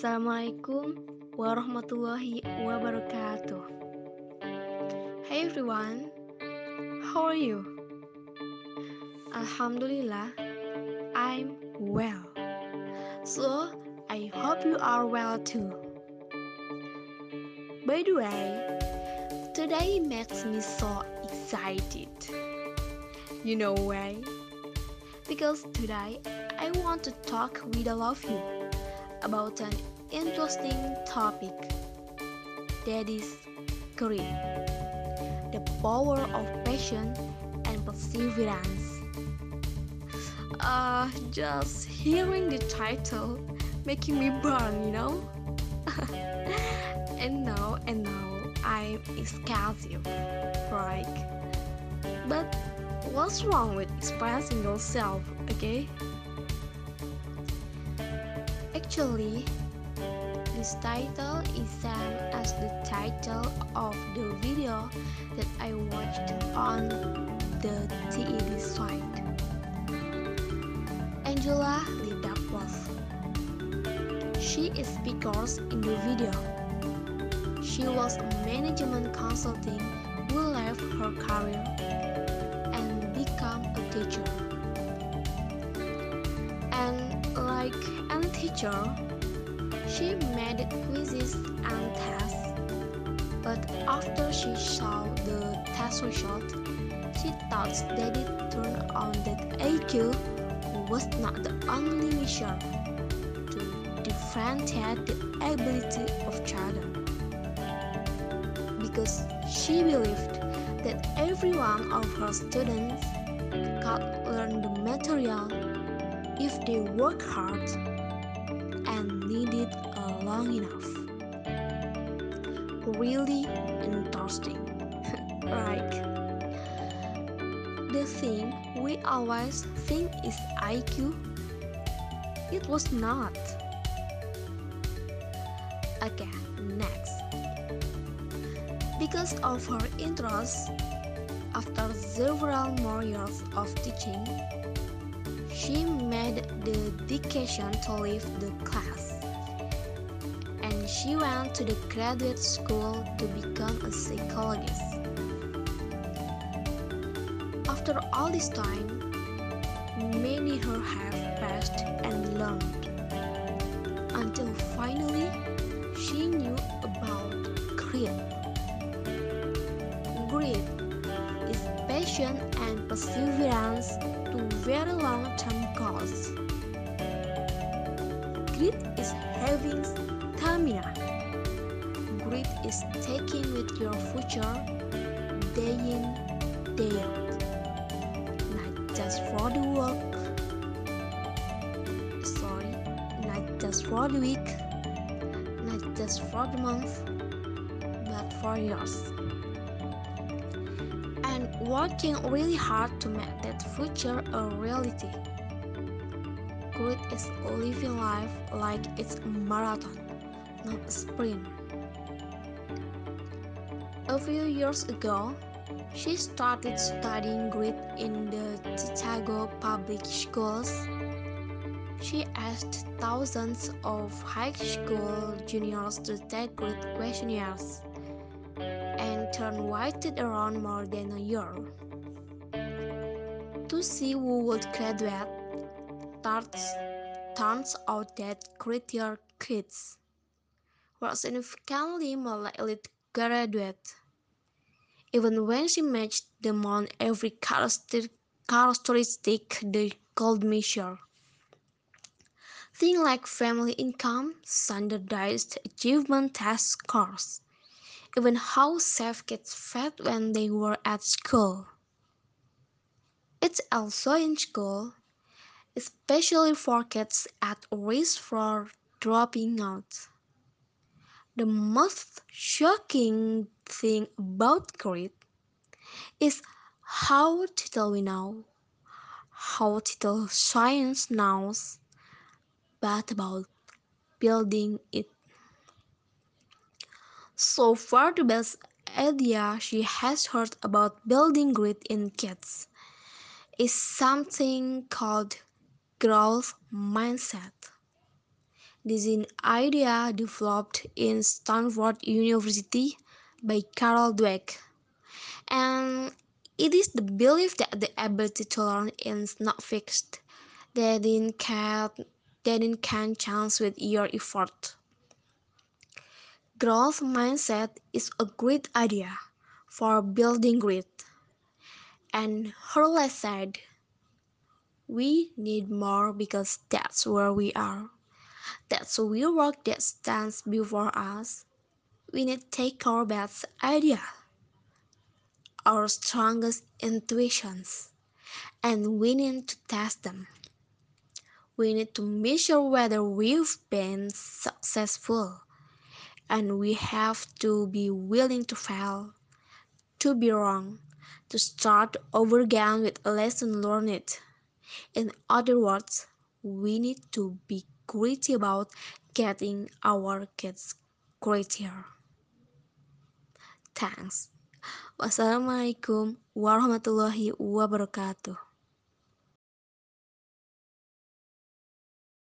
Assalamualaikum 0.00 0.96
warahmatullahi 1.36 2.40
wabarakatuh. 2.64 3.60
Hey 5.28 5.44
everyone, 5.44 6.08
how 7.04 7.28
are 7.28 7.36
you? 7.36 7.60
Alhamdulillah, 9.36 10.32
I'm 11.12 11.52
well. 11.76 12.24
So, 13.28 13.76
I 14.08 14.32
hope 14.32 14.64
you 14.64 14.80
are 14.80 15.04
well 15.04 15.36
too. 15.36 15.68
By 17.84 18.00
the 18.00 18.24
way, 18.24 18.56
today 19.52 20.00
makes 20.00 20.48
me 20.48 20.64
so 20.64 21.04
excited. 21.28 22.08
You 23.44 23.52
know 23.52 23.76
why? 23.76 24.16
Because 25.28 25.68
today 25.76 26.24
I 26.56 26.72
want 26.80 27.04
to 27.04 27.12
talk 27.28 27.60
with 27.76 27.84
all 27.84 28.00
of 28.16 28.24
you 28.24 28.40
about 29.22 29.60
an 29.60 29.72
interesting 30.10 30.96
topic 31.06 31.52
that 32.86 33.08
is 33.08 33.36
grit, 33.96 34.18
the 35.52 35.60
power 35.82 36.20
of 36.32 36.64
passion 36.64 37.14
and 37.66 37.84
perseverance. 37.84 39.00
Uh, 40.60 41.08
just 41.30 41.86
hearing 41.86 42.48
the 42.48 42.58
title 42.58 43.38
making 43.84 44.18
me 44.18 44.30
burn, 44.42 44.84
you 44.84 44.92
know? 44.92 45.28
and 47.18 47.44
now, 47.44 47.78
and 47.86 48.02
now, 48.02 48.52
I'm 48.64 49.00
expressive, 49.16 50.04
right? 50.70 51.26
But 52.28 52.54
what's 53.12 53.44
wrong 53.44 53.76
with 53.76 53.90
expressing 53.98 54.62
yourself, 54.62 55.22
okay? 55.50 55.88
Actually, 59.00 59.46
this 60.58 60.74
title 60.82 61.38
is 61.56 61.70
same 61.80 62.12
as 62.36 62.52
the 62.60 62.68
title 62.84 63.50
of 63.74 63.96
the 64.14 64.34
video 64.42 64.90
that 65.36 65.46
I 65.58 65.72
watched 65.72 66.34
on 66.54 66.90
the 67.62 67.88
TED 68.10 68.60
site. 68.60 69.16
Angela 71.24 71.82
Duckworth. 72.20 72.90
She 74.38 74.68
is 74.78 74.86
speakers 74.86 75.56
in 75.56 75.80
the 75.80 75.96
video. 76.04 76.32
She 77.62 77.84
was 77.84 78.18
a 78.18 78.24
management 78.44 79.14
consulting 79.14 79.80
who 80.28 80.40
left 80.40 80.82
her 81.00 81.12
career 81.12 81.64
and 82.74 83.14
become 83.14 83.64
a 83.64 83.82
teacher. 83.94 84.24
And 86.70 87.34
like 87.34 88.09
teacher, 88.40 88.96
she 89.86 90.14
made 90.34 90.66
quizzes 90.86 91.34
and 91.34 91.94
tests. 91.94 92.48
But 93.42 93.70
after 93.86 94.32
she 94.32 94.56
saw 94.56 95.04
the 95.26 95.62
test 95.66 96.02
result, 96.02 96.50
she 97.20 97.32
thought 97.50 97.76
that 97.96 98.16
it 98.16 98.50
turned 98.50 98.90
out 98.94 99.12
that 99.26 99.58
IQ 99.58 100.16
was 100.88 101.06
not 101.18 101.42
the 101.42 101.52
only 101.68 102.16
measure 102.16 102.58
to 103.52 104.02
differentiate 104.02 105.04
the 105.04 105.16
ability 105.42 106.10
of 106.24 106.42
children. 106.46 107.04
Because 108.80 109.24
she 109.52 109.82
believed 109.82 110.34
that 110.84 111.06
every 111.18 111.52
one 111.52 111.92
of 111.92 112.06
her 112.14 112.32
students 112.32 113.04
could 113.84 114.02
learn 114.24 114.62
the 114.62 114.70
material 114.82 115.46
if 116.40 116.64
they 116.64 116.80
work 116.80 117.20
hard 117.20 117.89
long 120.30 120.54
enough. 120.54 120.86
Really 123.02 123.42
interesting, 123.82 124.62
right? 125.44 125.90
The 127.90 128.04
thing 128.04 128.54
we 128.80 128.98
always 128.98 129.64
think 129.88 130.12
is 130.24 130.36
IQ, 130.62 131.18
it 132.52 132.68
was 132.68 132.92
not. 132.92 133.36
Okay, 136.00 136.30
next. 136.62 137.16
Because 139.00 139.34
of 139.40 139.66
her 139.66 139.84
interest, 139.98 140.70
after 141.56 141.92
several 141.94 142.68
more 142.86 143.02
years 143.02 143.42
of 143.56 143.74
teaching, 143.82 144.22
she 145.52 145.84
made 145.84 146.46
the 146.62 146.78
decision 147.10 147.72
to 147.86 147.94
leave 147.94 148.26
the 148.38 148.52
class. 148.62 149.09
And 150.70 150.88
she 150.88 151.16
went 151.16 151.54
to 151.56 151.64
the 151.64 151.76
graduate 151.92 152.38
school 152.38 153.04
to 153.18 153.26
become 153.26 153.76
a 153.84 153.92
psychologist. 153.92 154.80
After 157.68 157.98
all 158.12 158.30
this 158.30 158.48
time, 158.48 158.86
many 160.22 160.58
her 160.58 160.80
have 160.80 161.18
passed 161.40 161.80
and 162.04 162.38
learned 162.38 162.86
until 164.14 164.52
finally 164.76 165.28
she 165.98 166.26
knew 166.28 166.56
about 166.82 167.32
grit. 167.76 168.10
Grit 170.28 170.66
is 171.50 171.60
passion 171.88 172.36
and 172.66 172.88
perseverance 172.88 173.88
to 174.32 174.48
very 174.58 174.92
long-term 174.92 175.66
goals. 175.74 176.30
Grit 178.56 178.76
is 178.98 179.10
having 179.10 179.84
stamina. 180.40 180.94
Grit 182.24 182.48
is 182.64 182.82
taking 183.02 183.52
with 183.52 183.78
your 183.78 183.92
future 183.92 184.54
day 185.54 185.76
in, 185.94 186.04
day 186.76 186.96
out. 187.02 187.30
Not 188.56 188.96
just 188.96 189.22
for 189.28 189.50
the 189.50 189.60
work, 189.78 190.14
sorry, 192.24 192.72
not 193.26 193.60
just 193.60 193.86
for 193.86 194.08
the 194.08 194.18
week, 194.18 194.48
not 195.68 195.94
just 195.94 196.22
for 196.30 196.48
the 196.52 196.58
month, 196.58 197.04
but 198.06 198.32
for 198.40 198.56
years 198.56 199.12
and 201.24 201.48
working 201.60 202.16
really 202.30 202.56
hard 202.56 202.98
to 203.00 203.08
make 203.10 203.42
that 203.42 203.62
future 203.76 204.24
a 204.32 204.46
reality. 204.56 205.10
Grit 206.72 206.98
is 207.12 207.28
living 207.44 207.98
life 207.98 208.30
like 208.54 208.80
it's 208.98 209.16
a 209.16 209.26
marathon, 209.26 210.09
not 210.64 210.80
a 210.86 210.90
sprint. 210.90 211.46
A 214.08 214.18
few 214.18 214.44
years 214.44 214.84
ago, 214.84 215.34
she 215.94 216.16
started 216.16 216.78
studying 216.78 217.50
grit 217.50 217.78
in 217.98 218.30
the 218.30 218.76
Chicago 218.76 219.46
public 219.60 220.04
schools. 220.04 220.72
She 222.00 222.24
asked 222.34 222.86
thousands 222.98 223.70
of 223.84 224.20
high 224.22 224.52
school 224.52 225.36
juniors 225.46 225.98
to 225.98 226.18
take 226.18 226.56
grit 226.56 226.80
questionnaires 226.96 227.82
and 228.58 229.32
turn 229.32 229.68
waited 229.68 230.18
around 230.18 230.62
more 230.62 230.86
than 230.86 231.12
a 231.12 231.20
year 231.20 231.54
to 233.68 233.82
see 233.82 234.12
who 234.12 234.40
would 234.40 234.66
graduate. 234.76 235.28
Turns, 236.22 236.74
turns 237.36 237.76
out 237.88 238.16
that 238.16 238.44
critical 238.58 239.16
kids 239.38 239.96
were 241.00 241.14
significantly 241.14 242.16
more 242.16 242.36
likely 242.38 242.76
to 242.76 242.90
graduate. 243.12 243.94
Even 245.12 245.46
when 245.46 245.68
she 245.68 245.82
matched 245.82 246.26
them 246.42 246.66
on 246.66 246.88
every 246.98 247.30
characteristic 247.30 248.10
they 249.62 249.92
could 250.16 250.42
measure. 250.42 250.98
Things 252.74 252.98
like 252.98 253.28
family 253.28 253.74
income, 253.74 254.40
standardized 254.44 255.56
achievement 255.64 256.34
test 256.34 256.66
scores, 256.66 257.42
even 258.16 258.36
how 258.36 258.78
safe 258.78 259.26
kids 259.26 259.54
felt 259.54 260.00
when 260.00 260.32
they 260.32 260.50
were 260.50 260.78
at 260.84 261.02
school. 261.04 261.68
It's 263.42 263.60
also 263.70 264.12
in 264.14 264.38
school, 264.38 264.94
especially 265.76 266.54
for 266.54 266.84
kids 266.84 267.28
at 267.42 267.66
risk 267.72 268.20
for 268.20 268.70
dropping 269.00 269.60
out. 269.60 270.08
The 271.36 271.46
most 271.46 272.22
shocking 272.30 273.48
thing 273.64 274.08
about 274.18 274.76
grit 274.78 275.14
is 276.20 276.42
how 276.82 277.32
little 277.40 277.92
we 277.92 278.02
know, 278.02 278.44
how 279.30 279.74
little 279.74 280.28
science 280.28 281.10
knows, 281.10 281.78
but 282.80 283.10
about 283.10 283.46
building 284.18 284.80
it. 284.92 285.06
So 287.36 287.74
far, 287.74 288.12
the 288.12 288.24
best 288.24 288.56
idea 288.96 289.56
she 289.60 289.82
has 289.82 290.26
heard 290.26 290.56
about 290.62 291.08
building 291.08 291.52
grit 291.52 291.82
in 291.88 292.10
kids 292.10 292.68
is 293.58 293.72
something 293.72 294.86
called 294.88 295.36
growth 295.98 296.54
mindset. 296.72 297.69
This 298.82 299.04
is 299.04 299.14
an 299.14 299.26
idea 299.44 300.10
developed 300.14 300.86
in 300.96 301.22
Stanford 301.22 301.98
University 302.00 302.96
by 303.42 303.60
Carol 303.76 304.14
Dweck, 304.14 304.56
and 305.48 306.14
it 306.56 306.72
is 306.72 306.88
the 306.88 307.02
belief 307.02 307.58
that 307.58 307.78
the 307.78 307.90
ability 307.98 308.44
to 308.44 308.64
learn 308.64 308.90
is 309.04 309.38
not 309.38 309.62
fixed, 309.62 310.20
that 310.72 311.04
it 311.04 311.38
can, 311.38 313.16
change 313.16 313.60
with 313.60 313.74
your 313.76 314.08
effort. 314.14 314.76
Growth 316.58 317.00
mindset 317.00 317.76
is 317.92 318.10
a 318.18 318.24
great 318.24 318.70
idea 318.74 319.18
for 319.68 320.00
building 320.00 320.58
grit. 320.58 321.04
And 322.14 322.54
Hurley 322.72 323.10
said, 323.10 323.58
We 324.88 325.32
need 325.36 325.70
more 325.70 326.14
because 326.14 326.60
that's 326.70 327.06
where 327.06 327.30
we 327.30 327.52
are. 327.52 327.90
That's 328.68 328.96
the 328.96 329.04
real 329.04 329.34
work 329.36 329.64
that 329.64 329.82
stands 329.82 330.42
before 330.42 330.96
us. 330.96 331.44
We 332.12 332.24
need 332.24 332.40
to 332.40 332.50
take 332.50 332.86
our 332.86 333.04
best 333.04 333.44
idea, 333.62 334.02
our 335.64 335.88
strongest 335.88 336.64
intuitions, 336.80 337.90
and 338.62 338.98
we 338.98 339.14
need 339.14 339.48
to 339.48 339.56
test 339.68 340.02
them. 340.02 340.26
We 341.56 341.74
need 341.74 341.94
to 341.94 342.02
measure 342.02 342.60
whether 342.60 343.02
we've 343.02 343.56
been 343.68 344.10
successful 344.10 345.42
and 346.28 346.58
we 346.58 346.74
have 346.74 347.26
to 347.40 347.66
be 347.66 347.90
willing 347.90 348.44
to 348.46 348.56
fail, 348.56 349.12
to 349.98 350.14
be 350.14 350.30
wrong, 350.30 350.78
to 351.28 351.38
start 351.38 351.96
over 352.14 352.40
again 352.40 352.82
with 352.82 352.98
a 353.04 353.10
lesson 353.10 353.60
learned. 353.60 354.16
In 354.94 355.12
other 355.28 355.58
words, 355.58 356.06
we 356.42 356.78
need 356.78 356.98
to 357.12 357.38
be 357.46 357.64
gritty 357.90 358.38
about 358.38 358.70
getting 359.18 359.66
our 359.82 360.30
kids 360.38 360.78
grittier. 361.18 361.90
Thanks. 363.74 364.30
Wassalamualaikum 365.00 366.20
warahmatullahi 366.38 367.34
wabarakatuh. 367.34 368.49